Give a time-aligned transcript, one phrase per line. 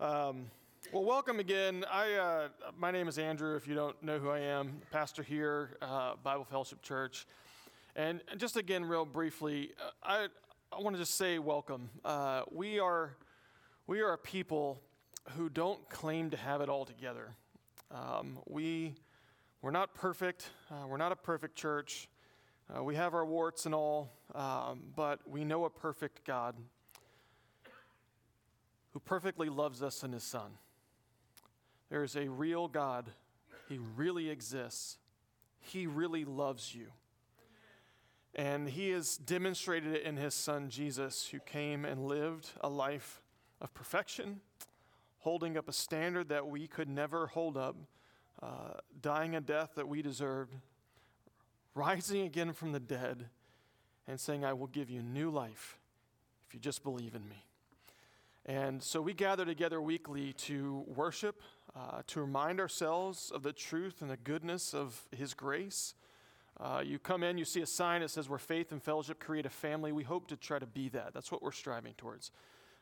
[0.00, 0.50] Um,
[0.92, 1.84] well, welcome again.
[1.88, 3.54] I, uh, my name is Andrew.
[3.54, 7.26] If you don't know who I am, pastor here, uh, Bible Fellowship Church.
[7.94, 10.26] And just again, real briefly, uh, I,
[10.76, 11.90] I want to just say welcome.
[12.04, 13.16] Uh, we are
[13.86, 14.82] we are a people
[15.36, 17.36] who don't claim to have it all together.
[17.92, 18.94] Um, we
[19.62, 20.50] we're not perfect.
[20.72, 22.08] Uh, we're not a perfect church.
[22.68, 26.56] Uh, we have our warts and all, um, but we know a perfect God
[28.94, 30.52] who perfectly loves us in his Son.
[31.90, 33.10] There is a real God.
[33.68, 34.98] He really exists.
[35.58, 36.86] He really loves you.
[38.36, 43.20] And he has demonstrated it in his Son, Jesus, who came and lived a life
[43.60, 44.40] of perfection,
[45.18, 47.76] holding up a standard that we could never hold up,
[48.40, 50.54] uh, dying a death that we deserved,
[51.74, 53.26] rising again from the dead,
[54.06, 55.78] and saying, I will give you new life
[56.46, 57.44] if you just believe in me.
[58.46, 61.40] And so we gather together weekly to worship,
[61.74, 65.94] uh, to remind ourselves of the truth and the goodness of His grace.
[66.60, 69.46] Uh, you come in, you see a sign that says, Where faith and fellowship create
[69.46, 69.92] a family.
[69.92, 71.14] We hope to try to be that.
[71.14, 72.32] That's what we're striving towards.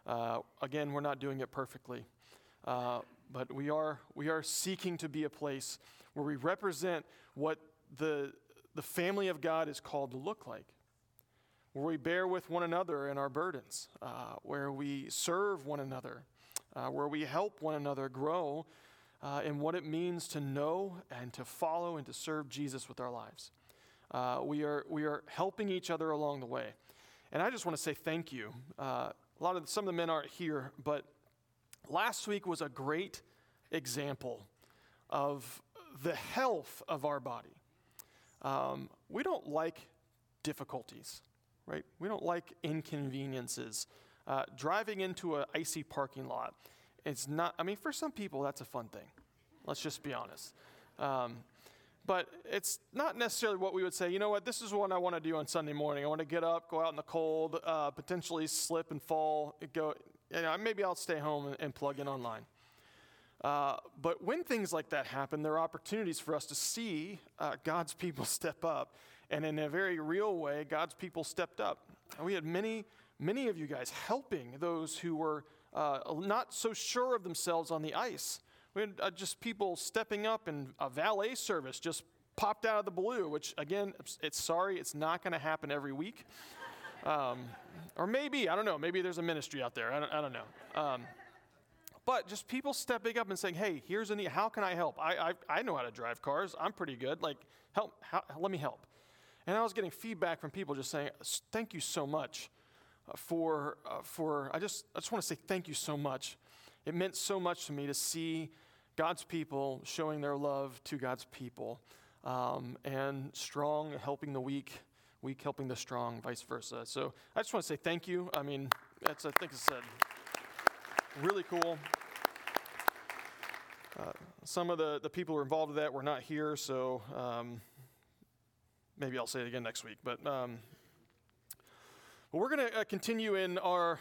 [0.04, 2.04] Uh, again, we're not doing it perfectly,
[2.64, 3.00] uh,
[3.32, 5.78] but we are, we are seeking to be a place
[6.14, 7.58] where we represent what
[7.98, 8.32] the,
[8.74, 10.66] the family of God is called to look like
[11.72, 16.22] where we bear with one another in our burdens, uh, where we serve one another,
[16.76, 18.66] uh, where we help one another grow
[19.22, 23.00] uh, in what it means to know and to follow and to serve Jesus with
[23.00, 23.52] our lives.
[24.10, 26.66] Uh, we, are, we are helping each other along the way.
[27.32, 28.52] And I just want to say thank you.
[28.78, 31.04] Uh, a lot of some of the men aren't here, but
[31.88, 33.22] last week was a great
[33.70, 34.46] example
[35.08, 35.62] of
[36.02, 37.56] the health of our body.
[38.42, 39.86] Um, we don't like
[40.42, 41.22] difficulties
[41.66, 41.84] right?
[41.98, 43.86] We don't like inconveniences.
[44.26, 46.54] Uh, driving into an icy parking lot,
[47.04, 49.06] it's not, I mean, for some people, that's a fun thing.
[49.66, 50.54] Let's just be honest.
[50.98, 51.38] Um,
[52.04, 54.98] but it's not necessarily what we would say, you know what, this is what I
[54.98, 56.04] want to do on Sunday morning.
[56.04, 59.56] I want to get up, go out in the cold, uh, potentially slip and fall,
[59.72, 59.94] go,
[60.34, 62.42] you know, maybe I'll stay home and, and plug in online.
[63.42, 67.56] Uh, but when things like that happen, there are opportunities for us to see uh,
[67.64, 68.96] God's people step up
[69.32, 71.90] and in a very real way, God's people stepped up.
[72.18, 72.84] And we had many,
[73.18, 75.44] many of you guys helping those who were
[75.74, 78.40] uh, not so sure of themselves on the ice.
[78.74, 82.04] We had uh, just people stepping up, and a valet service just
[82.36, 85.92] popped out of the blue, which, again, it's sorry, it's not going to happen every
[85.92, 86.24] week.
[87.04, 87.40] Um,
[87.96, 89.92] or maybe, I don't know, maybe there's a ministry out there.
[89.92, 90.80] I don't, I don't know.
[90.80, 91.02] Um,
[92.04, 94.28] but just people stepping up and saying, hey, here's a need.
[94.28, 95.00] How can I help?
[95.00, 96.54] I, I, I know how to drive cars.
[96.60, 97.20] I'm pretty good.
[97.20, 97.38] Like,
[97.72, 98.86] help, how, let me help.
[99.46, 101.10] And I was getting feedback from people just saying,
[101.50, 102.50] thank you so much
[103.08, 106.36] uh, for, uh, for I, just, I just want to say thank you so much.
[106.86, 108.50] It meant so much to me to see
[108.96, 111.80] God's people showing their love to God's people
[112.24, 114.80] um, and strong helping the weak,
[115.22, 116.82] weak helping the strong, vice versa.
[116.84, 118.30] So I just want to say thank you.
[118.34, 118.68] I mean,
[119.02, 119.82] that's, I think it's said
[121.20, 121.78] really cool.
[123.98, 124.12] Uh,
[124.44, 127.60] some of the, the people who were involved with that were not here, so um,
[128.98, 129.98] maybe I'll say it again next week.
[130.04, 130.58] But um,
[132.32, 133.98] we're going to uh, continue in our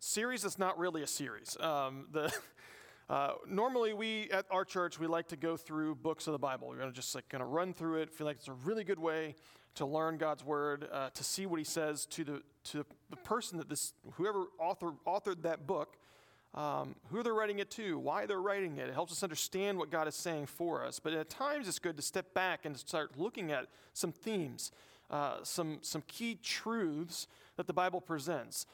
[0.00, 1.56] series that's not really a series.
[1.60, 2.34] Um, the,
[3.10, 6.68] uh, normally, we at our church, we like to go through books of the Bible.
[6.68, 8.84] We're going to just like kind of run through it, feel like it's a really
[8.84, 9.36] good way
[9.74, 13.58] to learn God's word, uh, to see what he says to the, to the person
[13.58, 15.96] that this, whoever author, authored that book
[16.54, 18.88] um, who they're writing it to, why they're writing it.
[18.88, 21.00] It helps us understand what God is saying for us.
[21.00, 24.70] But at times, it's good to step back and start looking at some themes,
[25.10, 27.26] uh, some, some key truths
[27.56, 28.66] that the Bible presents.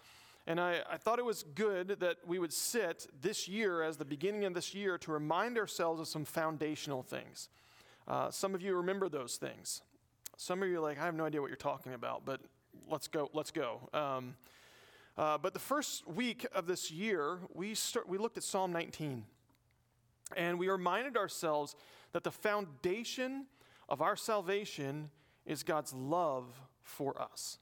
[0.46, 4.04] And I, I thought it was good that we would sit this year, as the
[4.04, 7.48] beginning of this year, to remind ourselves of some foundational things.
[8.08, 9.82] Uh, some of you remember those things.
[10.36, 12.40] Some of you are like, I have no idea what you're talking about, but
[12.90, 13.28] let's go.
[13.34, 13.88] Let's go.
[13.92, 14.36] Um,
[15.18, 19.24] uh, but the first week of this year, we, start, we looked at Psalm 19.
[20.36, 21.74] And we reminded ourselves
[22.12, 23.46] that the foundation
[23.88, 25.10] of our salvation
[25.44, 26.46] is God's love
[26.82, 27.58] for us.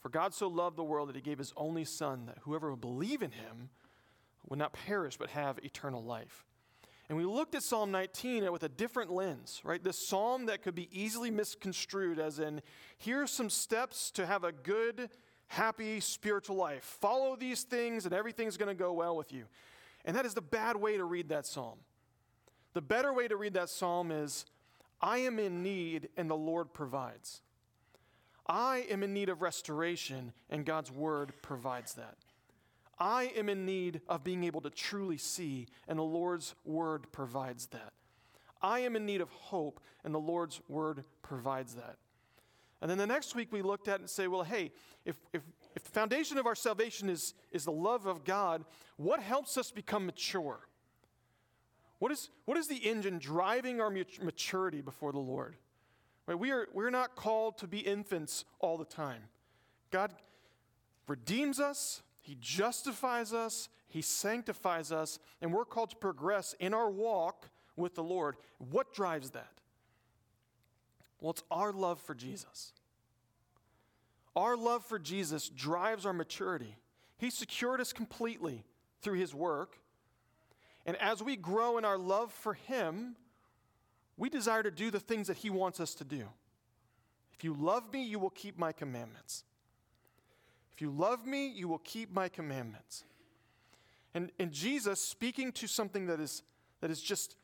[0.00, 2.80] For God so loved the world that he gave his only Son, that whoever would
[2.80, 3.68] believe in him
[4.48, 6.46] would not perish but have eternal life.
[7.08, 9.82] And we looked at Psalm 19 with a different lens, right?
[9.82, 12.62] This psalm that could be easily misconstrued as in,
[12.98, 15.10] here's some steps to have a good
[15.50, 16.84] happy spiritual life.
[17.00, 19.44] Follow these things, and everything's going to go well with you.
[20.04, 21.78] And that is the bad way to read that psalm.
[22.72, 24.46] The better way to read that psalm is
[25.00, 27.42] I am in need, and the Lord provides.
[28.46, 32.16] I am in need of restoration, and God's word provides that.
[33.00, 37.66] I am in need of being able to truly see, and the Lord's word provides
[37.66, 37.92] that.
[38.62, 41.96] I am in need of hope, and the Lord's word provides that.
[42.80, 44.72] And then the next week we looked at and say, well, hey,
[45.04, 45.42] if, if,
[45.74, 48.64] if the foundation of our salvation is, is the love of God,
[48.96, 50.60] what helps us become mature?
[51.98, 55.56] What is, what is the engine driving our maturity before the Lord?
[56.26, 56.38] Right?
[56.38, 59.24] We are, we're not called to be infants all the time.
[59.90, 60.14] God
[61.06, 66.88] redeems us, He justifies us, He sanctifies us, and we're called to progress in our
[66.88, 68.36] walk with the Lord.
[68.58, 69.59] What drives that?
[71.20, 72.72] Well, it's our love for Jesus.
[74.34, 76.76] Our love for Jesus drives our maturity.
[77.18, 78.64] He secured us completely
[79.02, 79.78] through His work.
[80.86, 83.16] And as we grow in our love for Him,
[84.16, 86.28] we desire to do the things that He wants us to do.
[87.34, 89.44] If you love me, you will keep my commandments.
[90.72, 93.04] If you love me, you will keep my commandments.
[94.14, 96.42] And, and Jesus, speaking to something that is,
[96.80, 97.36] that is just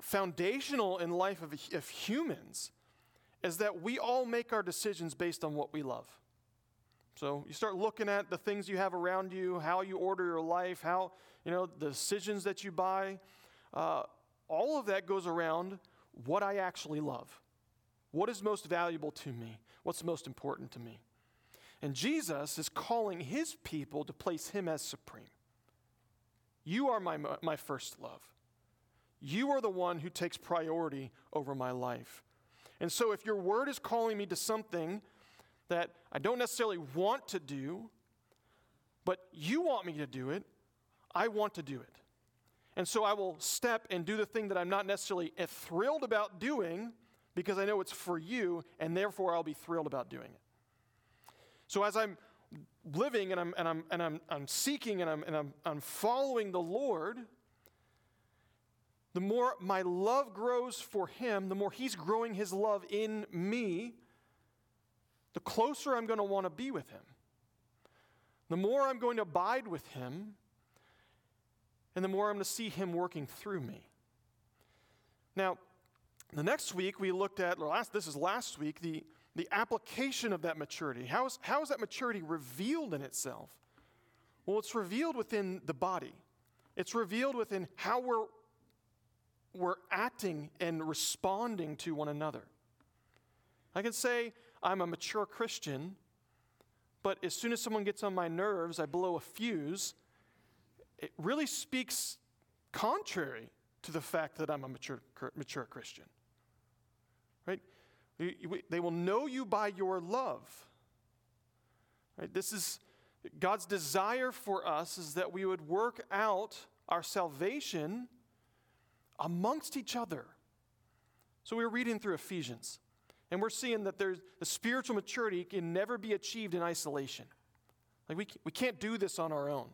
[0.00, 2.70] foundational in life of, of humans,
[3.42, 6.06] is that we all make our decisions based on what we love.
[7.16, 10.40] So you start looking at the things you have around you, how you order your
[10.40, 11.12] life, how,
[11.44, 13.18] you know, the decisions that you buy.
[13.74, 14.02] Uh,
[14.48, 15.78] all of that goes around
[16.24, 17.40] what I actually love.
[18.10, 19.60] What is most valuable to me?
[19.82, 21.00] What's most important to me?
[21.82, 25.24] And Jesus is calling his people to place him as supreme.
[26.64, 28.20] You are my, my first love.
[29.20, 32.22] You are the one who takes priority over my life.
[32.80, 35.02] And so, if your word is calling me to something
[35.68, 37.90] that I don't necessarily want to do,
[39.04, 40.44] but you want me to do it,
[41.14, 42.00] I want to do it.
[42.76, 46.02] And so I will step and do the thing that I'm not necessarily eh, thrilled
[46.02, 46.92] about doing
[47.34, 51.32] because I know it's for you, and therefore I'll be thrilled about doing it.
[51.66, 52.16] So as I'm
[52.94, 56.50] living and I'm, and I'm, and I'm, I'm seeking and, I'm, and I'm, I'm following
[56.50, 57.18] the Lord,
[59.12, 63.94] the more my love grows for Him, the more He's growing His love in me,
[65.34, 67.00] the closer I'm going to want to be with Him.
[68.48, 70.34] The more I'm going to abide with Him,
[71.94, 73.86] and the more I'm going to see Him working through me.
[75.36, 75.58] Now,
[76.32, 79.04] the next week we looked at, last, this is last week, the,
[79.34, 81.04] the application of that maturity.
[81.06, 83.50] How is, how is that maturity revealed in itself?
[84.46, 86.14] Well, it's revealed within the body,
[86.76, 88.24] it's revealed within how we're,
[89.54, 92.42] we're acting and responding to one another.
[93.74, 94.32] I can say
[94.62, 95.96] I'm a mature Christian,
[97.02, 99.94] but as soon as someone gets on my nerves, I blow a fuse.
[100.98, 102.18] It really speaks
[102.72, 103.48] contrary
[103.82, 105.00] to the fact that I'm a mature,
[105.34, 106.04] mature Christian.
[107.46, 107.60] Right?
[108.68, 110.66] They will know you by your love.
[112.18, 112.32] Right?
[112.32, 112.80] This is
[113.38, 116.56] God's desire for us is that we would work out
[116.88, 118.08] our salvation
[119.20, 120.26] amongst each other.
[121.44, 122.78] So we were reading through Ephesians,
[123.30, 127.26] and we're seeing that there's the spiritual maturity can never be achieved in isolation.
[128.08, 129.68] Like we, we can't do this on our own.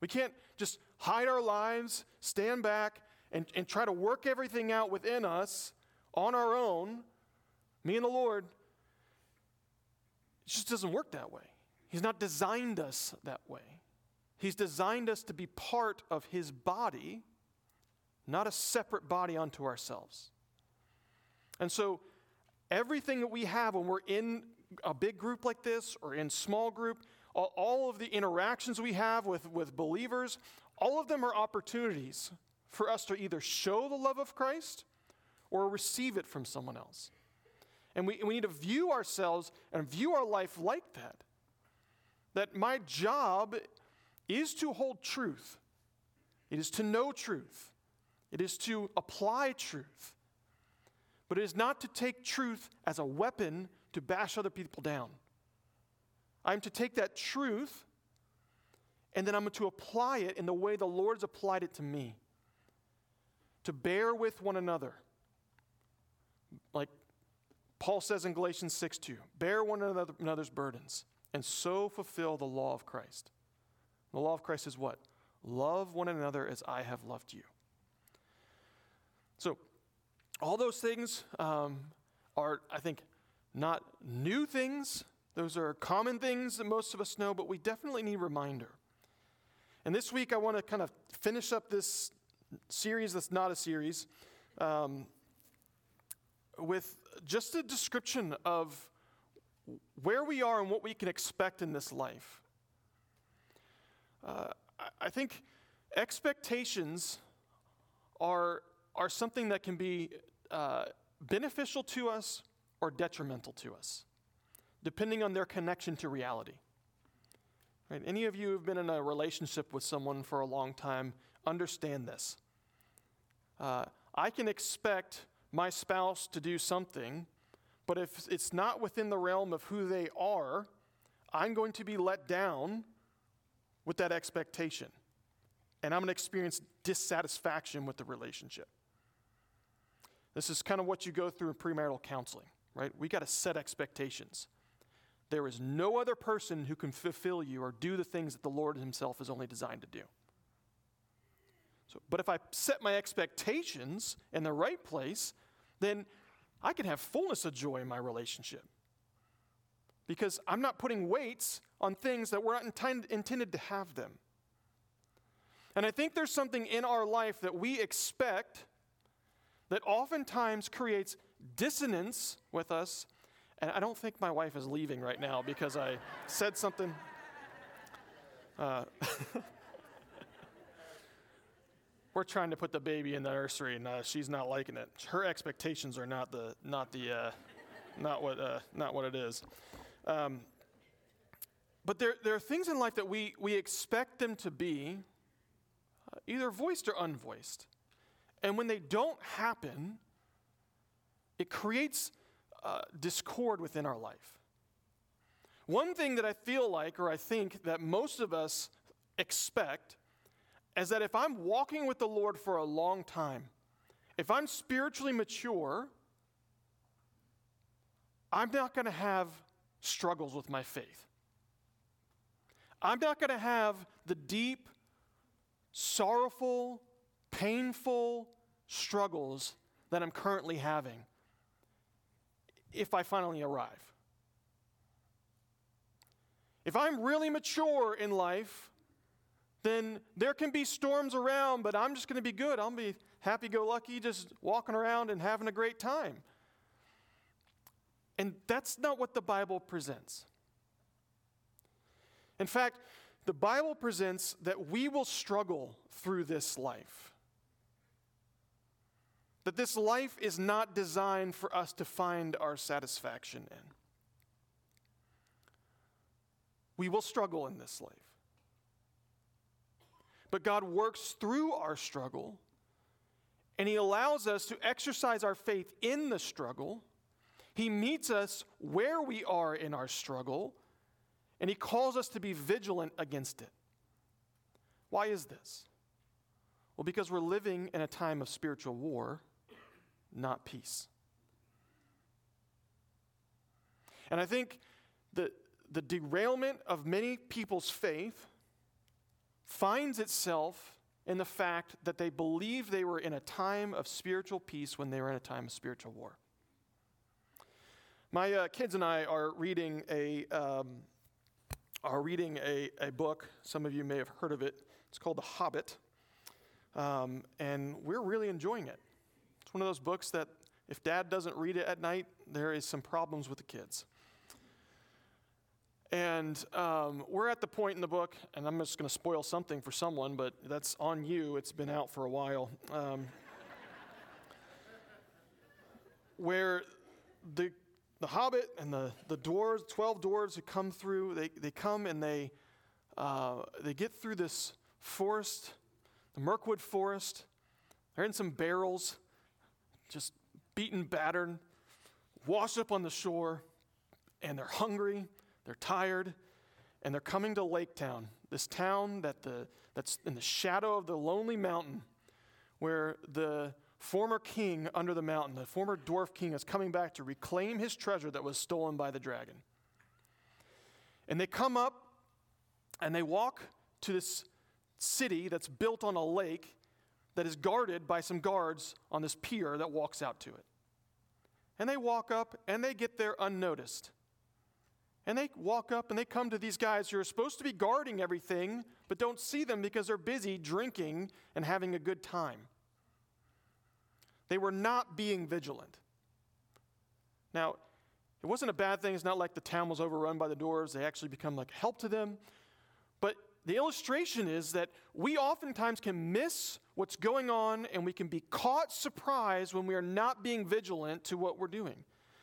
[0.00, 3.00] We can't just hide our lives, stand back,
[3.32, 5.72] and, and try to work everything out within us
[6.14, 7.00] on our own,
[7.84, 8.44] me and the Lord.
[10.46, 11.42] It just doesn't work that way.
[11.88, 13.60] He's not designed us that way.
[14.38, 17.22] He's designed us to be part of His body
[18.28, 20.30] not a separate body unto ourselves.
[21.58, 22.00] And so,
[22.70, 24.42] everything that we have when we're in
[24.84, 26.98] a big group like this or in small group,
[27.34, 30.38] all, of the interactions we have with, with believers,
[30.76, 32.30] all of them are opportunities
[32.70, 34.84] for us to either show the love of Christ
[35.50, 37.10] or receive it from someone else.
[37.94, 41.16] And we, we need to view ourselves and view our life like that.
[42.34, 43.56] That my job
[44.28, 45.56] is to hold truth,
[46.50, 47.70] it is to know truth,
[48.30, 50.14] it is to apply truth.
[51.28, 55.08] But it is not to take truth as a weapon to bash other people down.
[56.44, 57.84] I'm to take that truth
[59.14, 61.82] and then I'm going to apply it in the way the Lord's applied it to
[61.82, 62.14] me.
[63.64, 64.94] To bear with one another.
[66.72, 66.88] Like
[67.78, 69.82] Paul says in Galatians 6 2, bear one
[70.20, 71.04] another's burdens
[71.34, 73.30] and so fulfill the law of Christ.
[74.12, 74.98] The law of Christ is what?
[75.44, 77.42] Love one another as I have loved you.
[79.38, 79.56] So,
[80.40, 81.78] all those things um,
[82.36, 83.02] are, I think,
[83.54, 85.04] not new things.
[85.36, 88.70] Those are common things that most of us know, but we definitely need reminder.
[89.84, 92.10] And this week, I want to kind of finish up this
[92.68, 94.08] series that's not a series
[94.60, 95.06] um,
[96.58, 98.88] with just a description of
[100.02, 102.42] where we are and what we can expect in this life.
[104.26, 104.48] uh,
[105.00, 105.42] I think
[105.96, 107.18] expectations
[108.20, 108.62] are,
[108.98, 110.10] are something that can be
[110.50, 110.84] uh,
[111.20, 112.42] beneficial to us
[112.80, 114.04] or detrimental to us,
[114.82, 116.52] depending on their connection to reality.
[117.88, 118.02] Right?
[118.04, 121.14] Any of you who've been in a relationship with someone for a long time
[121.46, 122.36] understand this.
[123.58, 127.26] Uh, I can expect my spouse to do something,
[127.86, 130.66] but if it's not within the realm of who they are,
[131.32, 132.84] I'm going to be let down
[133.84, 134.88] with that expectation.
[135.82, 138.68] And I'm going to experience dissatisfaction with the relationship.
[140.38, 142.92] This is kind of what you go through in premarital counseling, right?
[142.96, 144.46] We got to set expectations.
[145.30, 148.48] There is no other person who can fulfill you or do the things that the
[148.48, 150.02] Lord Himself is only designed to do.
[151.92, 155.34] So, but if I set my expectations in the right place,
[155.80, 156.06] then
[156.62, 158.62] I can have fullness of joy in my relationship.
[160.06, 162.62] Because I'm not putting weights on things that we're not
[163.10, 164.12] intended to have them.
[165.74, 168.66] And I think there's something in our life that we expect
[169.68, 171.16] that oftentimes creates
[171.56, 173.06] dissonance with us.
[173.60, 175.96] And I don't think my wife is leaving right now because I
[176.26, 176.94] said something.
[178.58, 178.84] Uh,
[182.14, 184.88] we're trying to put the baby in the nursery, and uh, she's not liking it.
[185.08, 187.30] Her expectations are not the not the uh,
[187.96, 189.42] not what uh, not what it is.
[190.06, 190.40] Um,
[191.84, 194.98] but there there are things in life that we we expect them to be,
[196.12, 197.66] uh, either voiced or unvoiced,
[198.42, 199.98] and when they don't happen,
[201.38, 202.12] it creates
[202.64, 204.38] uh, discord within our life.
[205.66, 208.70] One thing that I feel like, or I think that most of us
[209.18, 209.96] expect
[210.76, 213.44] is that if I'm walking with the Lord for a long time,
[214.16, 215.88] if I'm spiritually mature,
[218.32, 219.28] I'm not going to have
[219.80, 221.06] struggles with my faith.
[222.80, 223.76] I'm not going to have
[224.06, 224.68] the deep,
[225.72, 226.80] sorrowful,
[227.38, 228.26] painful
[228.66, 229.54] struggles
[229.90, 231.04] that I'm currently having
[232.72, 233.68] if I finally arrive.
[236.64, 238.70] If I'm really mature in life,
[239.62, 242.58] then there can be storms around, but I'm just going to be good.
[242.58, 246.16] I'll be happy go lucky, just walking around and having a great time.
[248.18, 250.24] And that's not what the Bible presents.
[252.40, 252.80] In fact,
[253.26, 257.12] the Bible presents that we will struggle through this life.
[259.48, 263.62] That this life is not designed for us to find our satisfaction in.
[266.76, 267.92] We will struggle in this life.
[270.30, 272.38] But God works through our struggle,
[273.56, 276.84] and He allows us to exercise our faith in the struggle.
[277.54, 280.52] He meets us where we are in our struggle,
[281.40, 283.52] and He calls us to be vigilant against it.
[284.90, 285.64] Why is this?
[286.76, 289.22] Well, because we're living in a time of spiritual war,
[290.18, 290.88] not peace.
[294.10, 294.58] And I think
[295.14, 295.32] that
[295.70, 298.28] the derailment of many people's faith
[299.44, 300.74] finds itself
[301.06, 304.90] in the fact that they believe they were in a time of spiritual peace when
[304.90, 306.18] they were in a time of spiritual war.
[308.12, 310.68] My uh, kids and I are reading a um,
[311.84, 313.28] are reading a, a book.
[313.42, 314.62] Some of you may have heard of it.
[314.88, 315.76] It's called The Hobbit,
[316.74, 318.80] um, and we're really enjoying it.
[319.48, 320.28] It's one of those books that
[320.68, 323.86] if Dad doesn't read it at night, there is some problems with the kids.
[325.90, 329.22] And um, we're at the point in the book, and I'm just going to spoil
[329.22, 331.38] something for someone, but that's on you.
[331.38, 332.50] It's been out for a while.
[332.70, 333.06] Um,
[336.18, 336.64] where
[337.34, 337.50] the,
[338.00, 342.02] the hobbit and the, the dwarves, 12 dwarves who come through, they, they come and
[342.02, 342.32] they,
[342.98, 345.54] uh, they get through this forest,
[346.14, 347.24] the Mirkwood forest.
[347.96, 348.96] They're in some barrels,
[349.88, 350.12] just
[350.54, 351.38] beaten, battered,
[352.26, 353.42] washed up on the shore,
[354.22, 355.06] and they're hungry
[355.48, 356.12] they're tired,
[356.82, 360.86] and they're coming to Lake Town, this town that the, that's in the shadow of
[360.86, 361.80] the lonely mountain
[362.58, 367.02] where the former king under the mountain, the former dwarf king, is coming back to
[367.02, 369.36] reclaim his treasure that was stolen by the dragon.
[371.08, 371.72] And they come up
[372.78, 373.44] and they walk
[373.80, 374.26] to this
[374.76, 376.57] city that's built on a lake
[377.18, 380.44] that is guarded by some guards on this pier that walks out to it.
[381.58, 383.90] And they walk up and they get there unnoticed.
[385.04, 387.52] And they walk up and they come to these guys who are supposed to be
[387.52, 392.38] guarding everything, but don't see them because they're busy drinking and having a good time.
[394.28, 395.76] They were not being vigilant.
[397.34, 397.56] Now,
[398.22, 398.94] it wasn't a bad thing.
[398.94, 400.72] It's not like the town was overrun by the dwarves.
[400.72, 402.16] They actually become like help to them.
[403.00, 403.16] But
[403.48, 408.20] the illustration is that we oftentimes can miss what's going on and we can be
[408.28, 411.76] caught surprised when we are not being vigilant to what we're doing.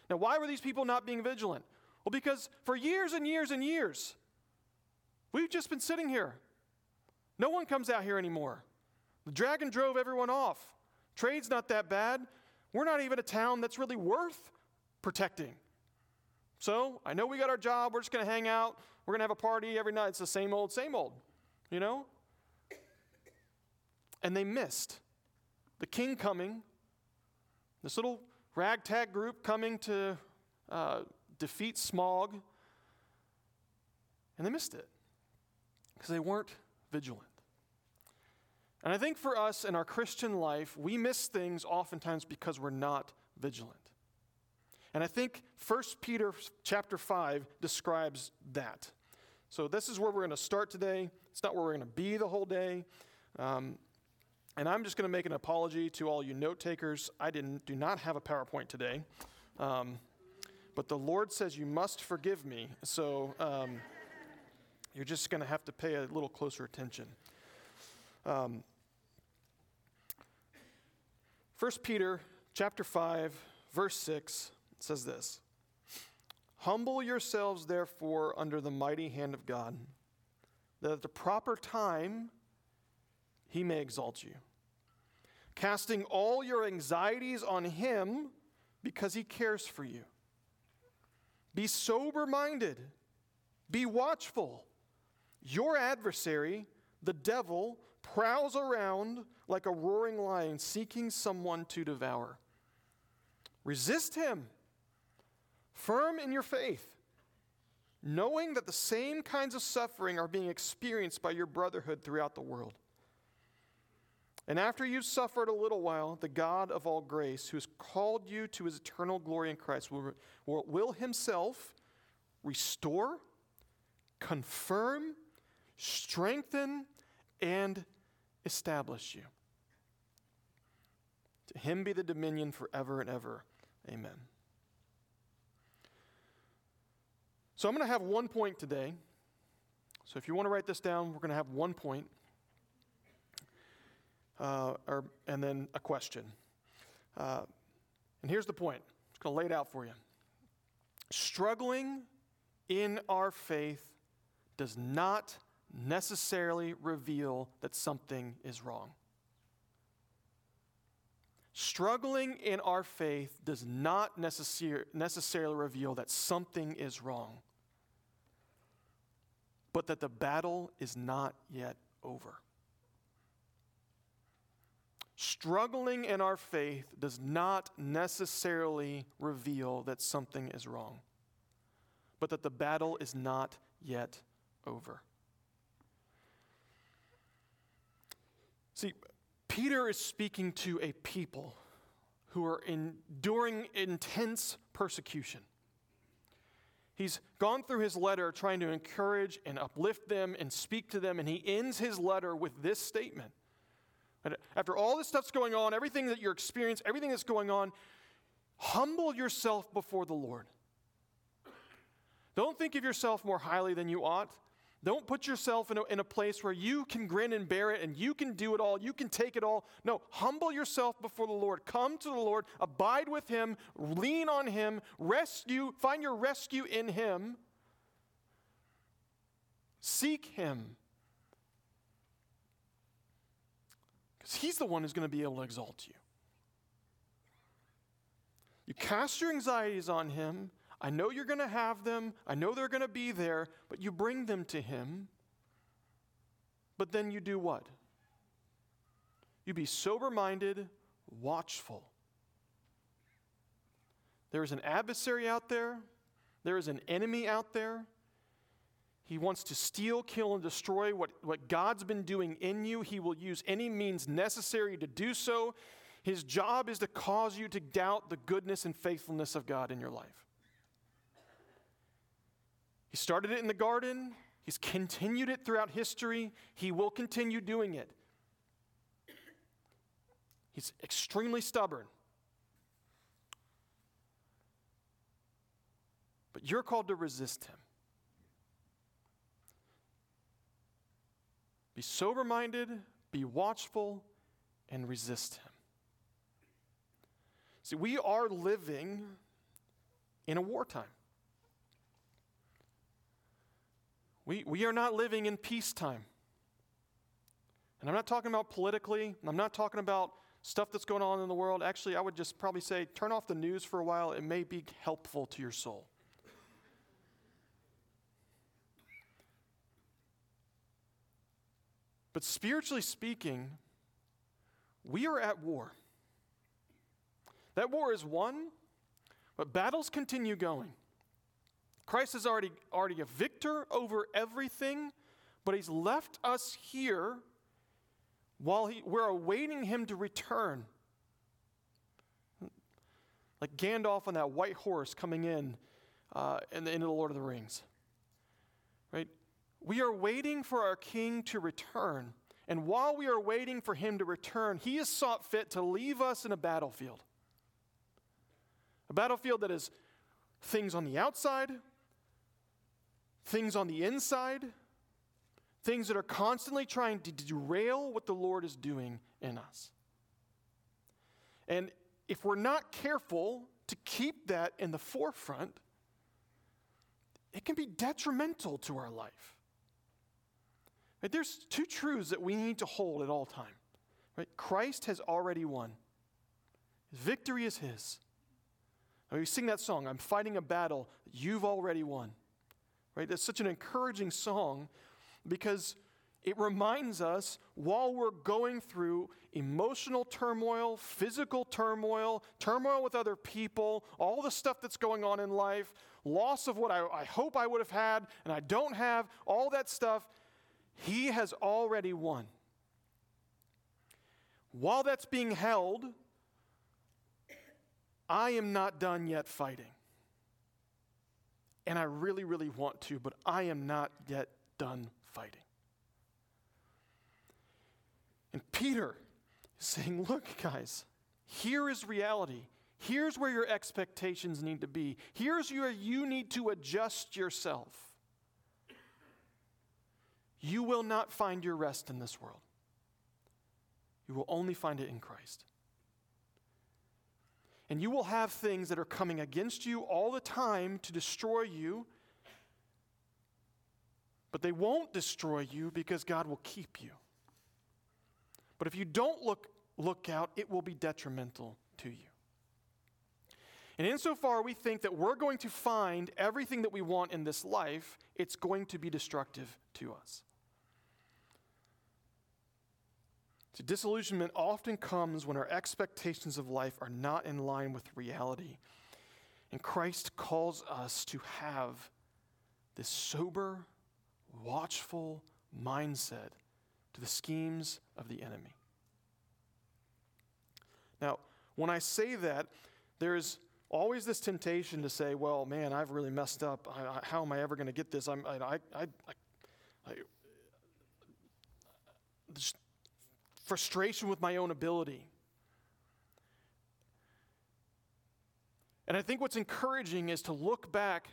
[0.08, 1.66] Now, why were these people not being vigilant?
[2.06, 4.14] Well, because for years and years and years,
[5.32, 6.36] we've just been sitting here.
[7.40, 8.64] No one comes out here anymore.
[9.26, 10.60] The dragon drove everyone off.
[11.16, 12.22] Trade's not that bad.
[12.72, 14.52] We're not even a town that's really worth
[15.02, 15.56] protecting.
[16.60, 17.94] So I know we got our job.
[17.96, 18.78] We're just going to hang out.
[19.06, 20.10] We're going to have a party every night.
[20.10, 21.14] It's the same old, same old,
[21.70, 22.06] you know?
[24.24, 25.00] And they missed
[25.80, 26.64] the king coming,
[27.84, 28.22] this little
[28.56, 30.18] ragtag group coming to
[30.70, 31.02] uh,
[31.38, 32.32] defeat Smaug,
[34.38, 34.88] and they missed it
[35.94, 36.56] because they weren't
[36.92, 37.24] vigilant.
[38.84, 42.70] And I think for us in our Christian life, we miss things oftentimes because we're
[42.70, 43.76] not vigilant.
[44.94, 46.34] And I think 1 Peter
[46.64, 48.92] chapter 5 describes that.
[49.56, 51.10] So this is where we're going to start today.
[51.32, 52.84] It's not where we're going to be the whole day.
[53.40, 53.78] Um,
[54.58, 57.10] and I'm just going to make an apology to all you note takers.
[57.22, 59.02] I didn't, do not have a PowerPoint today.
[59.58, 60.00] Um,
[60.76, 62.68] but the Lord says you must forgive me.
[62.84, 63.80] So um,
[64.94, 67.06] you're just going to have to pay a little closer attention.
[68.26, 68.62] Um,
[71.58, 72.20] 1 Peter
[72.54, 73.34] chapter 5,
[73.72, 75.40] verse 6 says this
[76.66, 79.78] Humble yourselves, therefore, under the mighty hand of God,
[80.82, 82.32] that at the proper time
[83.48, 84.34] he may exalt you,
[85.54, 88.32] casting all your anxieties on him
[88.82, 90.02] because he cares for you.
[91.54, 92.80] Be sober minded,
[93.70, 94.66] be watchful.
[95.44, 96.66] Your adversary,
[97.04, 102.40] the devil, prowls around like a roaring lion seeking someone to devour.
[103.64, 104.48] Resist him
[105.76, 106.88] firm in your faith,
[108.02, 112.42] knowing that the same kinds of suffering are being experienced by your brotherhood throughout the
[112.42, 112.74] world.
[114.48, 118.28] And after you've suffered a little while, the God of all grace, who has called
[118.28, 120.14] you to his eternal glory in Christ, will,
[120.46, 121.74] will, himself
[122.44, 123.18] restore,
[124.20, 125.16] confirm,
[125.78, 126.86] strengthen,
[127.42, 127.84] and
[128.46, 129.24] establish you.
[131.54, 133.44] To him be the dominion forever and ever.
[133.90, 134.12] Amen.
[137.66, 138.94] So I'm going to have one point today.
[140.06, 142.06] So if you want to write this down, we're going to have one point,
[144.40, 146.26] uh, or, and then a question.
[147.18, 147.40] Uh,
[148.22, 148.84] and here's the point.
[148.86, 149.94] I'm going to lay it out for you.
[151.10, 152.04] Struggling
[152.70, 153.84] in our faith
[154.58, 155.36] does not
[155.74, 158.92] necessarily reveal that something is wrong.
[161.54, 167.40] Struggling in our faith does not necessar- necessarily reveal that something is wrong
[169.76, 172.36] but that the battle is not yet over.
[175.18, 181.02] Struggling in our faith does not necessarily reveal that something is wrong,
[182.22, 184.22] but that the battle is not yet
[184.66, 185.02] over.
[188.76, 188.94] See,
[189.50, 191.54] Peter is speaking to a people
[192.28, 195.42] who are enduring intense persecution.
[196.96, 201.20] He's gone through his letter trying to encourage and uplift them and speak to them,
[201.20, 203.32] and he ends his letter with this statement.
[204.56, 207.72] After all this stuff's going on, everything that you're experiencing, everything that's going on,
[208.58, 210.48] humble yourself before the Lord.
[212.36, 214.30] Don't think of yourself more highly than you ought.
[214.86, 217.82] Don't put yourself in a, in a place where you can grin and bear it
[217.82, 219.66] and you can do it all, you can take it all.
[219.84, 221.66] No, humble yourself before the Lord.
[221.66, 226.88] Come to the Lord, abide with Him, lean on Him, rescue, find your rescue in
[226.88, 227.36] Him.
[229.82, 230.76] Seek Him.
[234.20, 235.96] Because He's the one who's going to be able to exalt you.
[238.68, 240.52] You cast your anxieties on Him
[240.86, 242.14] I know you're going to have them.
[242.28, 245.08] I know they're going to be there, but you bring them to Him.
[246.78, 247.64] But then you do what?
[249.46, 250.70] You be sober minded,
[251.20, 251.82] watchful.
[254.30, 255.80] There is an adversary out there,
[256.44, 257.86] there is an enemy out there.
[259.06, 262.82] He wants to steal, kill, and destroy what, what God's been doing in you.
[262.82, 265.56] He will use any means necessary to do so.
[266.04, 269.80] His job is to cause you to doubt the goodness and faithfulness of God in
[269.80, 270.25] your life.
[272.96, 274.14] He started it in the garden,
[274.46, 277.90] He's continued it throughout history, He will continue doing it.
[280.54, 281.88] He's extremely stubborn.
[286.32, 287.58] But you're called to resist him.
[291.76, 292.70] Be sober minded,
[293.12, 294.06] be watchful,
[294.70, 295.52] and resist him.
[297.62, 299.04] See, we are living
[300.28, 300.95] in a wartime.
[304.26, 306.06] We, we are not living in peacetime.
[307.80, 310.12] And I'm not talking about politically, I'm not talking about
[310.42, 311.62] stuff that's going on in the world.
[311.64, 314.12] Actually, I would just probably say turn off the news for a while.
[314.12, 315.86] It may be helpful to your soul.
[322.14, 323.52] But spiritually speaking,
[324.86, 325.74] we are at war.
[327.56, 328.50] That war is won,
[329.38, 330.70] but battles continue going.
[331.86, 334.92] Christ is already, already a victor over everything,
[335.44, 337.18] but he's left us here
[338.40, 340.66] while he, we're awaiting him to return.
[343.40, 345.58] Like Gandalf on that white horse coming in
[346.16, 347.62] uh, in the end of the Lord of the Rings.
[348.92, 349.08] Right?
[349.62, 352.14] We are waiting for our king to return.
[352.48, 356.02] And while we are waiting for him to return, he has sought fit to leave
[356.02, 357.04] us in a battlefield.
[358.90, 359.72] A battlefield that is
[360.42, 361.50] things on the outside,
[363.26, 364.44] things on the inside,
[365.64, 369.72] things that are constantly trying to derail what the Lord is doing in us.
[371.48, 371.72] And
[372.08, 375.58] if we're not careful to keep that in the forefront,
[377.34, 379.36] it can be detrimental to our life.
[381.02, 381.12] Right?
[381.12, 383.46] There's two truths that we need to hold at all time.
[384.16, 384.30] Right?
[384.38, 385.72] Christ has already won.
[386.92, 388.00] His victory is his.
[389.12, 392.12] Now, we sing that song, I'm fighting a battle you've already won.
[392.96, 393.08] Right?
[393.08, 394.70] That's such an encouraging song
[395.28, 395.76] because
[396.24, 403.84] it reminds us while we're going through emotional turmoil, physical turmoil, turmoil with other people,
[404.00, 405.72] all the stuff that's going on in life,
[406.06, 409.50] loss of what I, I hope I would have had and I don't have, all
[409.52, 410.04] that stuff,
[410.74, 412.26] He has already won.
[414.52, 415.84] While that's being held,
[418.08, 419.75] I am not done yet fighting.
[421.68, 425.42] And I really, really want to, but I am not yet done fighting.
[428.34, 428.98] And Peter
[429.60, 430.86] is saying, Look, guys,
[431.26, 432.44] here is reality.
[432.78, 434.98] Here's where your expectations need to be.
[435.14, 437.70] Here's where you need to adjust yourself.
[440.42, 442.42] You will not find your rest in this world.
[444.08, 445.46] You will only find it in Christ.
[447.70, 451.42] And you will have things that are coming against you all the time to destroy
[451.42, 451.86] you.
[454.32, 456.92] But they won't destroy you because God will keep you.
[458.58, 459.48] But if you don't look,
[459.78, 461.96] look out, it will be detrimental to you.
[463.78, 467.44] And insofar we think that we're going to find everything that we want in this
[467.44, 470.22] life, it's going to be destructive to us.
[473.56, 478.58] So disillusionment often comes when our expectations of life are not in line with reality.
[479.54, 481.90] And Christ calls us to have
[482.76, 483.60] this sober,
[484.44, 485.24] watchful
[485.58, 486.32] mindset
[486.94, 488.58] to the schemes of the enemy.
[491.02, 491.20] Now,
[491.56, 492.48] when I say that,
[493.00, 493.38] there's
[493.70, 496.68] always this temptation to say, well, man, I've really messed up.
[496.76, 498.10] I, I, how am I ever going to get this?
[498.10, 498.88] I'm, I, I, I,
[503.46, 505.06] frustration with my own ability.
[508.88, 511.10] And I think what's encouraging is to look back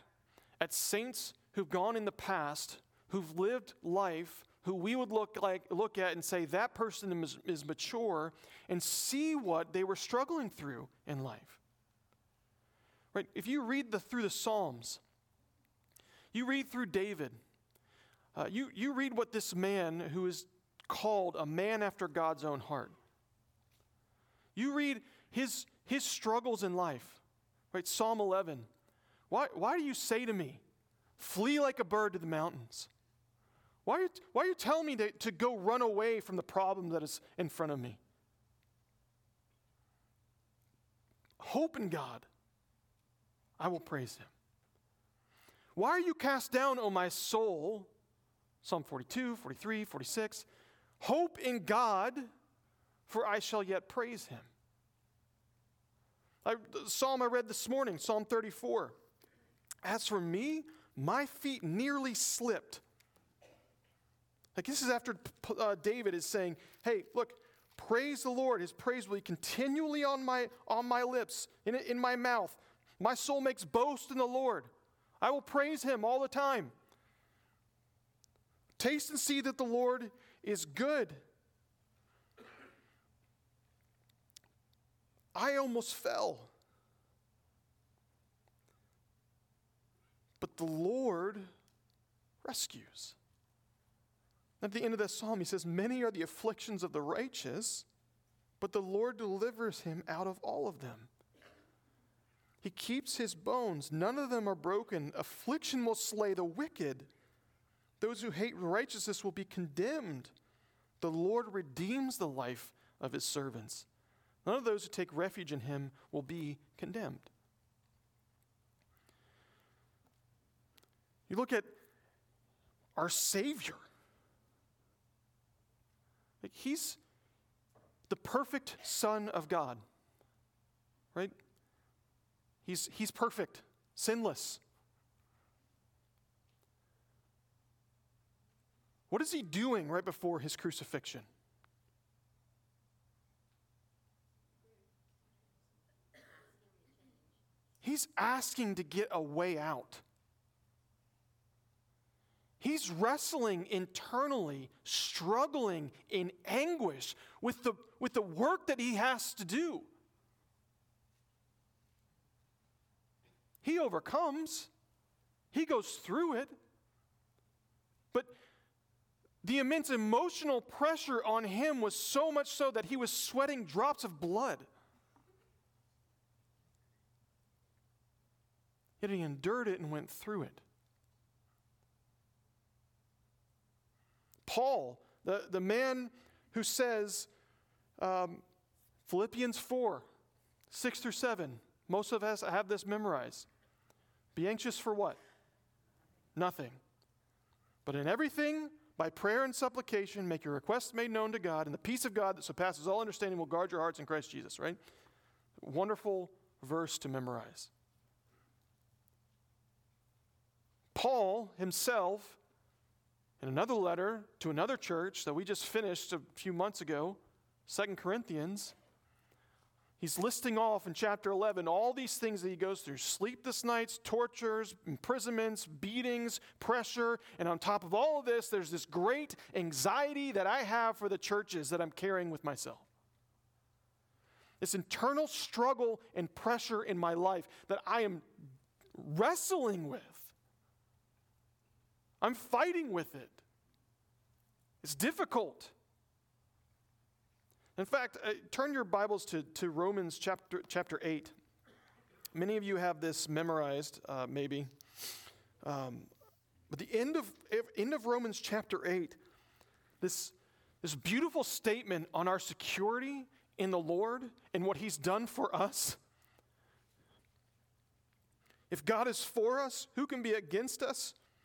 [0.60, 5.62] at saints who've gone in the past, who've lived life, who we would look like
[5.70, 8.32] look at and say that person is, is mature
[8.68, 11.60] and see what they were struggling through in life.
[13.14, 13.26] Right?
[13.34, 15.00] If you read the, through the Psalms,
[16.32, 17.32] you read through David,
[18.36, 20.46] uh, you, you read what this man who is
[20.92, 22.92] called a man after God's own heart.
[24.54, 25.00] You read
[25.30, 27.22] his, his struggles in life,
[27.72, 27.88] right?
[27.88, 28.66] Psalm 11.
[29.30, 30.60] Why, why do you say to me,
[31.16, 32.88] flee like a bird to the mountains?
[33.84, 36.42] Why are you, why are you telling me to, to go run away from the
[36.42, 37.98] problem that is in front of me?
[41.38, 42.26] Hope in God.
[43.58, 44.26] I will praise him.
[45.74, 47.88] Why are you cast down, O my soul?
[48.60, 50.44] Psalm 42, 43, 46.
[51.02, 52.14] Hope in God,
[53.08, 54.38] for I shall yet praise him.
[56.46, 56.54] I,
[56.86, 58.92] psalm I read this morning, Psalm 34.
[59.82, 60.62] As for me,
[60.96, 62.82] my feet nearly slipped.
[64.56, 65.16] Like this is after
[65.58, 67.32] uh, David is saying, "Hey, look,
[67.76, 68.60] praise the Lord.
[68.60, 72.56] His praise will be continually on my on my lips, in in my mouth.
[73.00, 74.66] My soul makes boast in the Lord.
[75.20, 76.70] I will praise Him all the time.
[78.78, 81.14] Taste and see that the Lord is good.
[85.34, 86.38] I almost fell.
[90.40, 91.38] But the Lord
[92.46, 93.14] rescues.
[94.62, 97.84] At the end of that psalm, he says, Many are the afflictions of the righteous,
[98.60, 101.08] but the Lord delivers him out of all of them.
[102.60, 105.12] He keeps his bones, none of them are broken.
[105.16, 107.04] Affliction will slay the wicked.
[108.02, 110.28] Those who hate righteousness will be condemned.
[111.02, 113.86] The Lord redeems the life of his servants.
[114.44, 117.30] None of those who take refuge in him will be condemned.
[121.28, 121.62] You look at
[122.96, 123.76] our Savior.
[126.42, 126.96] Like he's
[128.08, 129.78] the perfect Son of God,
[131.14, 131.30] right?
[132.66, 133.62] He's, he's perfect,
[133.94, 134.58] sinless.
[139.12, 141.20] What is he doing right before his crucifixion?
[147.82, 150.00] He's asking to get a way out.
[152.58, 159.44] He's wrestling internally, struggling in anguish with the, with the work that he has to
[159.44, 159.82] do.
[163.60, 164.68] He overcomes,
[165.50, 166.48] he goes through it.
[169.44, 174.04] The immense emotional pressure on him was so much so that he was sweating drops
[174.04, 174.58] of blood.
[179.00, 180.60] Yet he endured it and went through it.
[184.46, 186.10] Paul, the, the man
[186.52, 187.26] who says,
[188.00, 188.42] um,
[189.08, 190.02] Philippians 4,
[190.70, 193.46] 6 through 7, most of us have this memorized.
[194.34, 195.16] Be anxious for what?
[196.36, 196.70] Nothing.
[197.84, 201.74] But in everything, by prayer and supplication, make your requests made known to God, and
[201.74, 204.58] the peace of God that surpasses all understanding will guard your hearts in Christ Jesus,
[204.58, 204.76] right?
[205.60, 206.30] Wonderful
[206.62, 207.68] verse to memorize.
[210.94, 212.38] Paul himself,
[213.42, 217.16] in another letter to another church that we just finished a few months ago,
[217.66, 218.74] Second Corinthians,
[220.02, 224.00] he's listing off in chapter 11 all these things that he goes through sleepless nights,
[224.02, 227.20] tortures, imprisonments, beatings, pressure.
[227.38, 231.08] And on top of all of this, there's this great anxiety that I have for
[231.08, 232.80] the churches that I'm carrying with myself.
[234.58, 238.22] This internal struggle and pressure in my life that I am
[238.96, 240.02] wrestling with.
[242.20, 243.30] I'm fighting with it.
[244.82, 245.70] It's difficult.
[247.78, 251.32] In fact, uh, turn your Bibles to, to Romans chapter, chapter 8.
[252.34, 254.66] Many of you have this memorized, uh, maybe.
[255.64, 256.02] Um,
[256.68, 257.32] but the end of,
[257.78, 259.16] end of Romans chapter 8,
[260.02, 260.32] this,
[260.82, 265.96] this beautiful statement on our security in the Lord and what He's done for us.
[268.70, 271.14] If God is for us, who can be against us?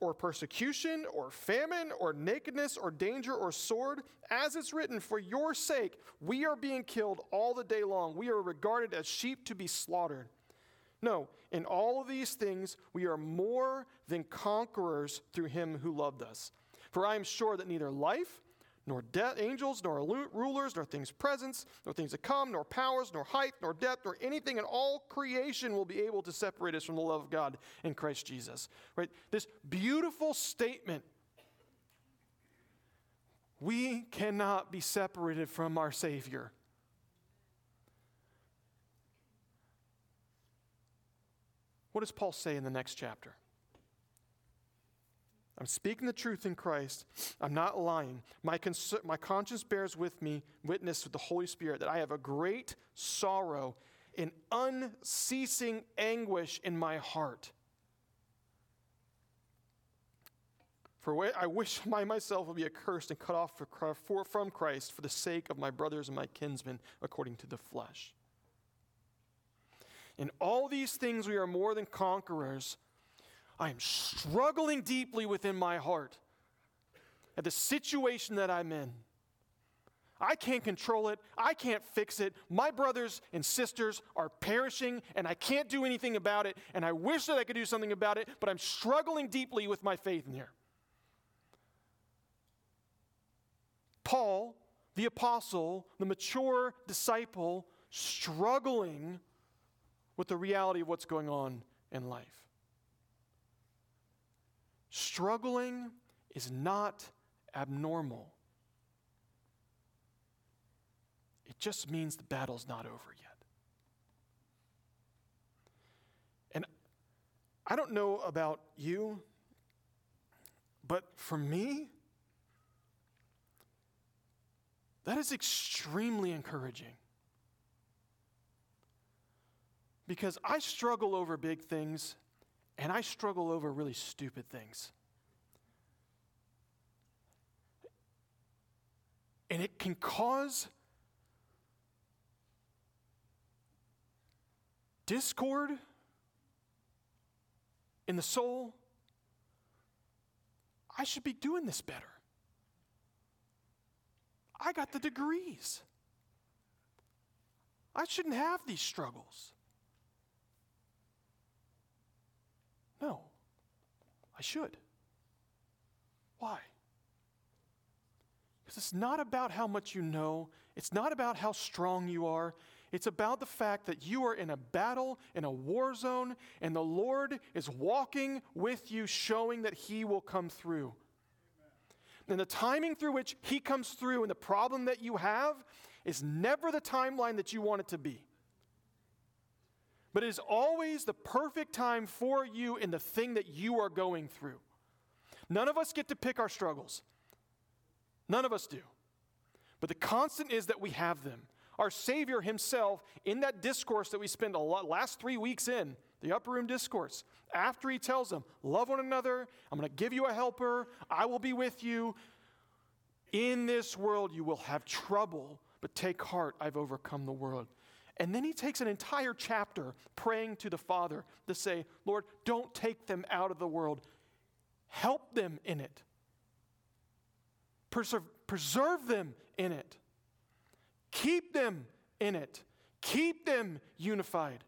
[0.00, 5.54] or persecution or famine or nakedness or danger or sword, as it's written, for your
[5.54, 8.16] sake we are being killed all the day long.
[8.16, 10.28] We are regarded as sheep to be slaughtered.
[11.02, 16.22] No, in all of these things we are more than conquerors through him who loved
[16.22, 16.52] us.
[16.90, 18.40] For I am sure that neither life,
[18.86, 23.24] nor death, angels, nor rulers, nor things present, nor things to come, nor powers, nor
[23.24, 26.96] height, nor depth, nor anything in all creation will be able to separate us from
[26.96, 28.68] the love of God in Christ Jesus.
[28.96, 29.10] Right?
[29.30, 31.02] This beautiful statement.
[33.60, 36.52] We cannot be separated from our Savior.
[41.92, 43.36] What does Paul say in the next chapter?
[45.58, 47.04] I'm speaking the truth in Christ.
[47.40, 48.22] I'm not lying.
[48.42, 52.10] My, cons- my conscience bears with me, witness with the Holy Spirit, that I have
[52.10, 53.76] a great sorrow
[54.18, 57.52] and unceasing anguish in my heart.
[61.00, 63.60] For I wish I myself would be accursed and cut off
[64.24, 68.14] from Christ for the sake of my brothers and my kinsmen according to the flesh.
[70.16, 72.78] In all these things we are more than conquerors
[73.58, 76.18] I am struggling deeply within my heart
[77.36, 78.92] at the situation that I'm in.
[80.20, 81.18] I can't control it.
[81.36, 82.34] I can't fix it.
[82.48, 86.56] My brothers and sisters are perishing, and I can't do anything about it.
[86.72, 89.82] And I wish that I could do something about it, but I'm struggling deeply with
[89.82, 90.52] my faith in here.
[94.04, 94.56] Paul,
[94.94, 99.20] the apostle, the mature disciple, struggling
[100.16, 102.43] with the reality of what's going on in life.
[104.96, 105.90] Struggling
[106.36, 107.04] is not
[107.52, 108.32] abnormal.
[111.46, 113.36] It just means the battle's not over yet.
[116.52, 116.64] And
[117.66, 119.20] I don't know about you,
[120.86, 121.88] but for me,
[125.06, 126.94] that is extremely encouraging.
[130.06, 132.14] Because I struggle over big things
[132.78, 134.90] and I struggle over really stupid things.
[139.50, 140.66] And it can cause
[145.06, 145.70] discord
[148.08, 148.74] in the soul.
[150.96, 152.00] I should be doing this better.
[154.60, 155.82] I got the degrees.
[157.94, 159.53] I shouldn't have these struggles.
[163.04, 163.20] No,
[164.38, 164.78] I should.
[166.38, 166.58] Why?
[168.64, 172.54] Because it's not about how much you know, it's not about how strong you are.
[172.92, 176.74] It's about the fact that you are in a battle, in a war zone, and
[176.74, 180.94] the Lord is walking with you, showing that He will come through.
[182.26, 185.56] And the timing through which He comes through and the problem that you have
[186.06, 188.22] is never the timeline that you want it to be
[190.14, 193.88] but it is always the perfect time for you in the thing that you are
[193.90, 194.60] going through.
[195.50, 197.02] None of us get to pick our struggles.
[198.28, 198.78] None of us do.
[199.80, 201.42] But the constant is that we have them.
[201.80, 205.96] Our Savior Himself, in that discourse that we spent a lot, last three weeks in,
[206.22, 210.12] the upper room discourse, after He tells them, Love one another, I'm going to give
[210.12, 212.14] you a helper, I will be with you.
[213.32, 217.66] In this world you will have trouble, but take heart, I've overcome the world.
[218.18, 222.72] And then he takes an entire chapter praying to the Father to say, Lord, don't
[222.72, 224.00] take them out of the world,
[224.88, 226.02] help them in it,
[227.90, 229.96] preserve, preserve them in it,
[231.10, 231.86] keep them
[232.20, 232.62] in it,
[233.00, 234.62] keep them unified.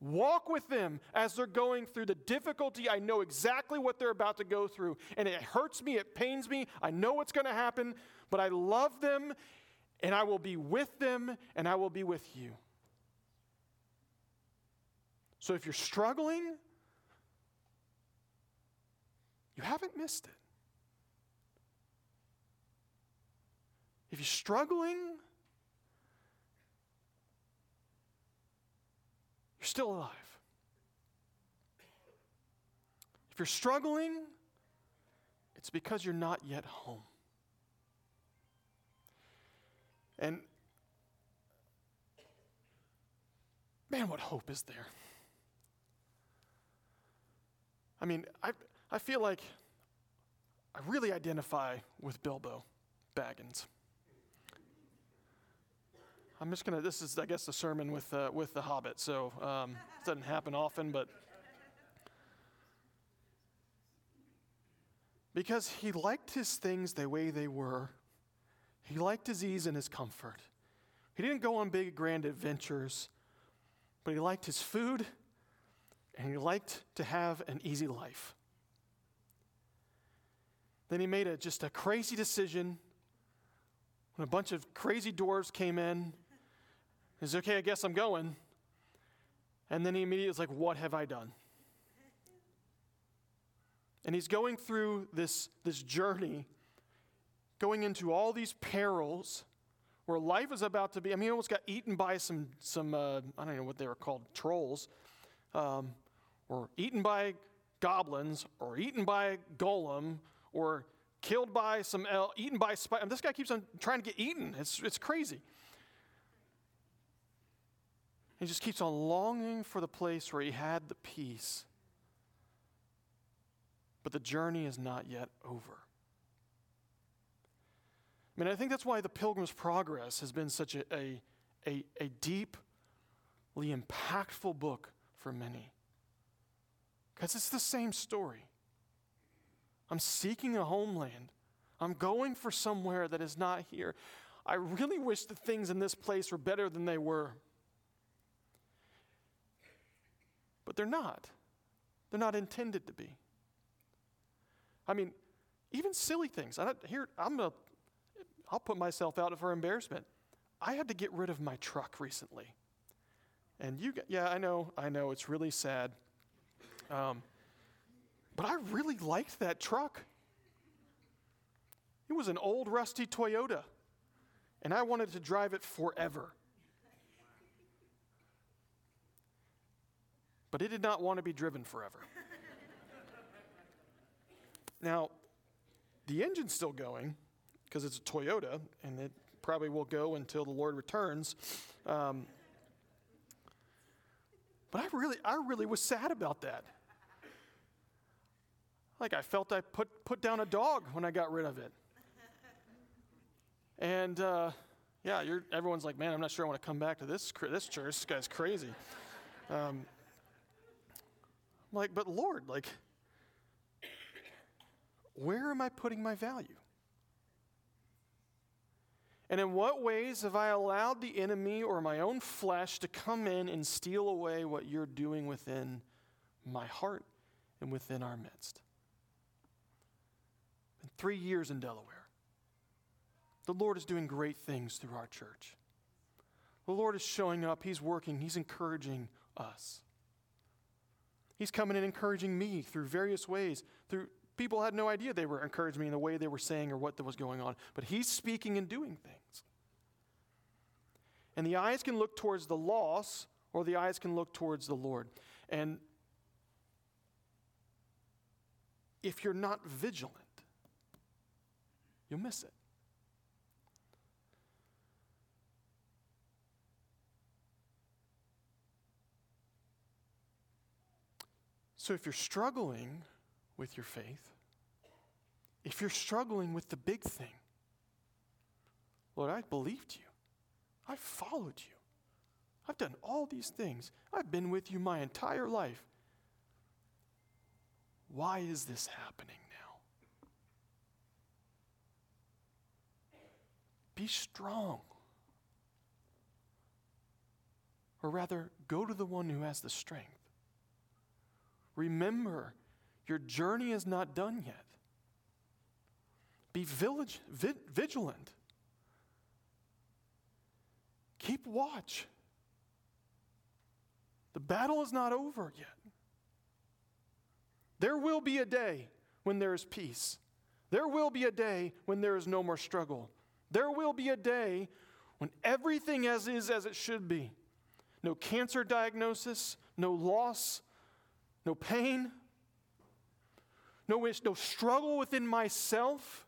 [0.00, 2.88] Walk with them as they're going through the difficulty.
[2.88, 6.48] I know exactly what they're about to go through, and it hurts me, it pains
[6.48, 6.66] me.
[6.82, 7.94] I know what's going to happen,
[8.30, 9.34] but I love them,
[10.02, 12.52] and I will be with them, and I will be with you.
[15.40, 16.54] So if you're struggling,
[19.56, 20.34] you haven't missed it.
[24.12, 24.98] If you're struggling,
[29.58, 30.10] you're still alive.
[33.32, 34.24] If you're struggling,
[35.56, 37.02] it's because you're not yet home.
[40.18, 40.40] And
[43.90, 44.86] man, what hope is there?
[48.00, 48.52] I mean, I,
[48.90, 49.40] I feel like
[50.74, 52.64] I really identify with Bilbo
[53.14, 53.66] Baggins.
[56.40, 56.80] I'm just gonna.
[56.80, 58.98] This is, I guess, the sermon with uh, with the Hobbit.
[58.98, 61.08] So um, it doesn't happen often, but
[65.34, 67.90] because he liked his things the way they were,
[68.84, 70.40] he liked his ease and his comfort.
[71.14, 73.10] He didn't go on big grand adventures,
[74.04, 75.04] but he liked his food
[76.16, 78.34] and he liked to have an easy life.
[80.88, 82.78] Then he made a, just a crazy decision
[84.16, 86.12] when a bunch of crazy dwarves came in.
[87.20, 88.36] He's okay, I guess I'm going.
[89.70, 91.32] And then he immediately was like, What have I done?
[94.04, 96.46] And he's going through this, this journey,
[97.58, 99.44] going into all these perils
[100.06, 101.12] where life is about to be.
[101.12, 103.86] I mean, he almost got eaten by some, some uh, I don't know what they
[103.86, 104.88] were called, trolls.
[105.54, 105.94] Um,
[106.48, 107.34] or eaten by
[107.80, 110.18] goblins, or eaten by Gollum,
[110.52, 110.84] or
[111.22, 113.06] killed by some el- eaten by spider.
[113.06, 114.54] This guy keeps on trying to get eaten.
[114.58, 115.40] It's, it's crazy.
[118.38, 121.66] He just keeps on longing for the place where he had the peace.
[124.02, 125.78] But the journey is not yet over.
[128.36, 131.20] I mean, I think that's why the Pilgrim's Progress has been such a, a,
[131.66, 132.56] a, a deeply
[133.56, 135.70] impactful book for many.
[137.14, 138.46] Because it's the same story.
[139.90, 141.32] I'm seeking a homeland.
[141.80, 143.94] I'm going for somewhere that is not here.
[144.46, 147.32] I really wish the things in this place were better than they were.
[150.64, 151.28] But they're not.
[152.10, 153.16] They're not intended to be.
[154.88, 155.12] I mean,
[155.72, 156.58] even silly things.
[156.58, 157.52] I here, I'm gonna,
[158.50, 160.06] I'll put myself out of for embarrassment.
[160.60, 162.54] I had to get rid of my truck recently,
[163.60, 165.92] and you, yeah, I know, I know, it's really sad.
[166.90, 167.22] Um,
[168.34, 170.02] but I really liked that truck.
[172.08, 173.62] It was an old rusty Toyota,
[174.62, 176.32] and I wanted to drive it forever.
[180.50, 181.98] But it did not want to be driven forever.
[184.82, 185.10] now,
[186.08, 187.14] the engine's still going
[187.66, 191.36] because it's a Toyota, and it probably will go until the Lord returns.
[191.86, 192.26] Um,
[194.70, 196.64] but I really, I really was sad about that.
[199.00, 201.72] Like I felt I put, put down a dog when I got rid of it.
[203.78, 204.50] And uh,
[205.04, 207.66] yeah, everyone's like, man, I'm not sure I want to come back to this, this
[207.66, 207.86] church.
[207.86, 208.68] This guy's crazy.
[209.48, 209.86] Um,
[211.72, 212.68] I'm like, but Lord, like,
[215.14, 216.56] where am I putting my value?
[219.30, 223.28] And in what ways have I allowed the enemy or my own flesh to come
[223.28, 225.82] in and steal away what you're doing within
[226.44, 227.04] my heart
[227.60, 228.60] and within our midst?
[230.80, 231.86] Been three years in Delaware.
[233.46, 235.56] The Lord is doing great things through our church.
[236.66, 239.80] The Lord is showing up, He's working, He's encouraging us.
[241.38, 243.62] He's coming and encouraging me through various ways.
[243.88, 244.08] Through
[244.40, 246.78] people had no idea they were encouraging me in the way they were saying or
[246.78, 249.42] what was going on, but He's speaking and doing things.
[251.36, 254.74] And the eyes can look towards the loss, or the eyes can look towards the
[254.74, 255.08] Lord.
[255.50, 255.76] And
[259.02, 260.16] if you're not vigilant,
[262.08, 262.52] you'll miss it.
[271.76, 273.02] So if you're struggling
[273.60, 274.32] with your faith,
[275.64, 277.28] if you're struggling with the big thing,
[279.14, 280.06] Lord, I believed you.
[280.88, 281.74] I followed you.
[282.66, 283.92] I've done all these things.
[284.14, 285.82] I've been with you my entire life.
[288.08, 289.76] Why is this happening now?
[293.94, 294.80] Be strong.
[298.02, 300.06] Or rather, go to the one who has the strength.
[301.76, 302.54] Remember,
[303.06, 304.64] your journey is not done yet.
[306.52, 308.32] Be village, vi- vigilant.
[311.18, 312.06] Keep watch.
[314.32, 315.68] The battle is not over yet.
[317.78, 318.88] There will be a day
[319.24, 320.18] when there is peace.
[320.70, 323.10] There will be a day when there is no more struggle.
[323.50, 324.68] There will be a day
[325.18, 327.32] when everything as is as it should be.
[328.02, 330.62] No cancer diagnosis, no loss,
[331.44, 332.12] no pain,
[333.90, 336.24] no no struggle within myself.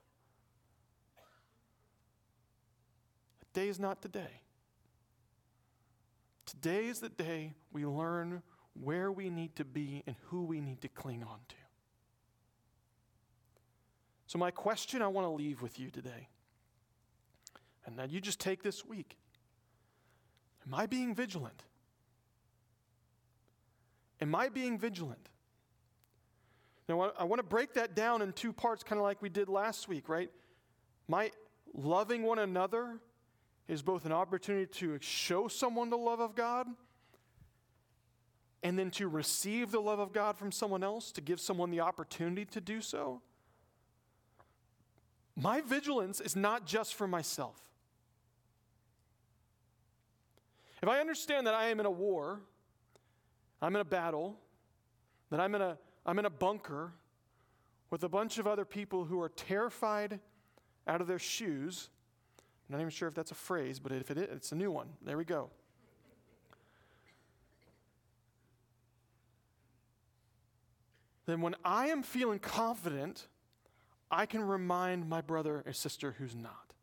[3.55, 4.41] Today is not today.
[6.45, 8.43] Today is the day we learn
[8.75, 11.55] where we need to be and who we need to cling on to.
[14.27, 16.29] So, my question I want to leave with you today,
[17.87, 19.17] and now you just take this week
[20.67, 21.63] Am I being vigilant?
[24.21, 25.29] Am I being vigilant?
[26.89, 29.49] Now, I want to break that down in two parts, kind of like we did
[29.49, 30.31] last week, right?
[31.09, 31.31] My
[31.75, 32.99] loving one another
[33.69, 36.67] is both an opportunity to show someone the love of God
[38.63, 41.81] and then to receive the love of God from someone else, to give someone the
[41.81, 43.23] opportunity to do so.
[45.35, 47.59] My vigilance is not just for myself.
[50.83, 52.41] If I understand that I am in a war,
[53.61, 54.37] I'm in a battle,
[55.31, 56.93] that I'm in a, I'm in a bunker
[57.91, 60.19] with a bunch of other people who are terrified
[60.87, 61.89] out of their shoes.
[62.69, 64.71] I'm not even sure if that's a phrase, but if it is, it's a new
[64.71, 64.89] one.
[65.03, 65.51] There we go.
[71.25, 73.29] Then, when I am feeling confident,
[74.11, 76.75] I can remind my brother or sister who's not.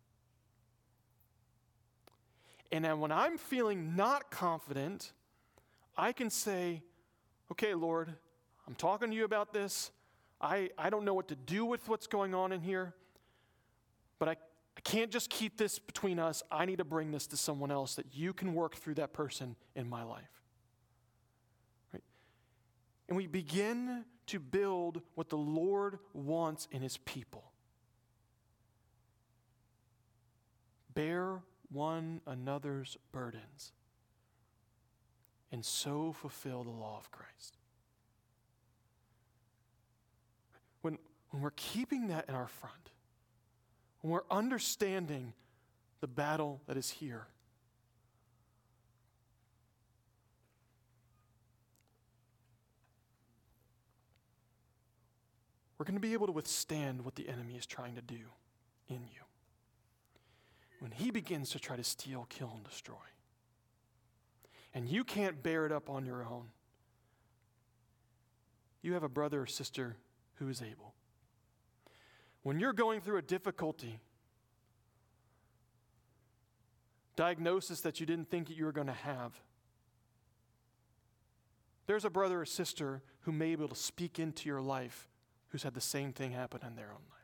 [2.72, 5.12] And then when I'm feeling not confident,
[5.98, 6.84] I can say,
[7.52, 8.16] okay, Lord,
[8.70, 9.90] I'm talking to you about this.
[10.40, 12.94] I, I don't know what to do with what's going on in here,
[14.20, 14.34] but I,
[14.78, 16.44] I can't just keep this between us.
[16.52, 19.56] I need to bring this to someone else that you can work through that person
[19.76, 20.44] in my life.
[21.92, 22.04] Right?
[23.08, 27.50] And we begin to build what the Lord wants in his people
[30.94, 31.42] bear
[31.72, 33.72] one another's burdens
[35.50, 37.58] and so fulfill the law of Christ.
[40.82, 40.98] When,
[41.32, 42.92] when we're keeping that in our front,
[44.02, 45.34] when we're understanding
[46.00, 47.28] the battle that is here,
[55.78, 58.20] we're going to be able to withstand what the enemy is trying to do
[58.88, 59.22] in you.
[60.80, 62.96] When he begins to try to steal, kill, and destroy,
[64.74, 66.46] and you can't bear it up on your own,
[68.82, 69.98] you have a brother or sister
[70.40, 70.94] who is able.
[72.44, 74.00] When you're going through a difficulty,
[77.16, 79.40] diagnosis that you didn't think you were going to have,
[81.86, 85.10] there's a brother or sister who may be able to speak into your life
[85.50, 87.20] who's had the same thing happen in their own life.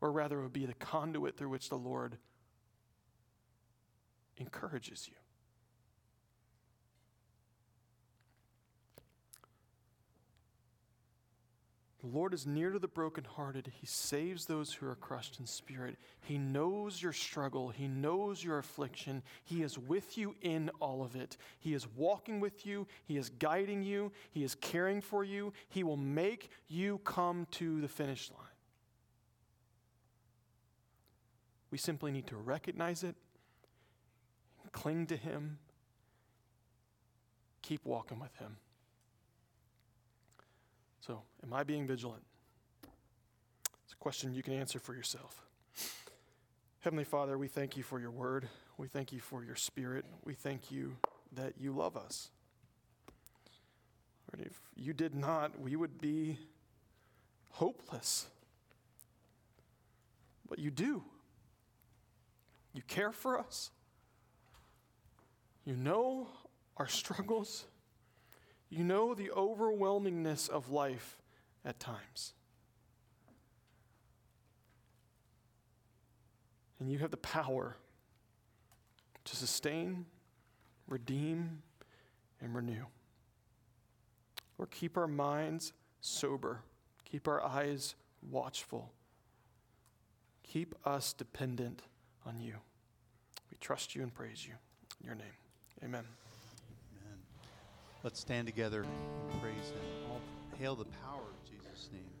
[0.00, 2.18] Or rather, it would be the conduit through which the Lord
[4.36, 5.14] encourages you.
[12.06, 13.72] The Lord is near to the brokenhearted.
[13.80, 15.96] He saves those who are crushed in spirit.
[16.20, 17.70] He knows your struggle.
[17.70, 19.24] He knows your affliction.
[19.42, 21.36] He is with you in all of it.
[21.58, 22.86] He is walking with you.
[23.06, 24.12] He is guiding you.
[24.30, 25.52] He is caring for you.
[25.68, 28.46] He will make you come to the finish line.
[31.72, 33.16] We simply need to recognize it,
[34.70, 35.58] cling to Him,
[37.62, 38.58] keep walking with Him.
[41.06, 42.24] So, am I being vigilant?
[43.84, 45.46] It's a question you can answer for yourself.
[46.80, 48.48] Heavenly Father, we thank you for your word.
[48.76, 50.04] We thank you for your spirit.
[50.24, 50.96] We thank you
[51.32, 52.30] that you love us.
[54.32, 56.38] Lord, if you did not, we would be
[57.50, 58.26] hopeless.
[60.48, 61.04] But you do.
[62.72, 63.70] You care for us.
[65.64, 66.26] You know
[66.76, 67.66] our struggles.
[68.68, 71.18] You know the overwhelmingness of life
[71.64, 72.32] at times.
[76.78, 77.76] And you have the power
[79.24, 80.06] to sustain,
[80.86, 81.62] redeem,
[82.40, 82.84] and renew.
[84.58, 86.60] Or keep our minds sober,
[87.04, 87.94] keep our eyes
[88.30, 88.92] watchful,
[90.42, 91.82] keep us dependent
[92.26, 92.54] on you.
[93.50, 94.54] We trust you and praise you.
[95.00, 95.26] In your name,
[95.84, 96.04] amen.
[98.02, 100.10] Let's stand together and praise Him.
[100.10, 100.20] All
[100.58, 102.15] hail the power of Jesus' name.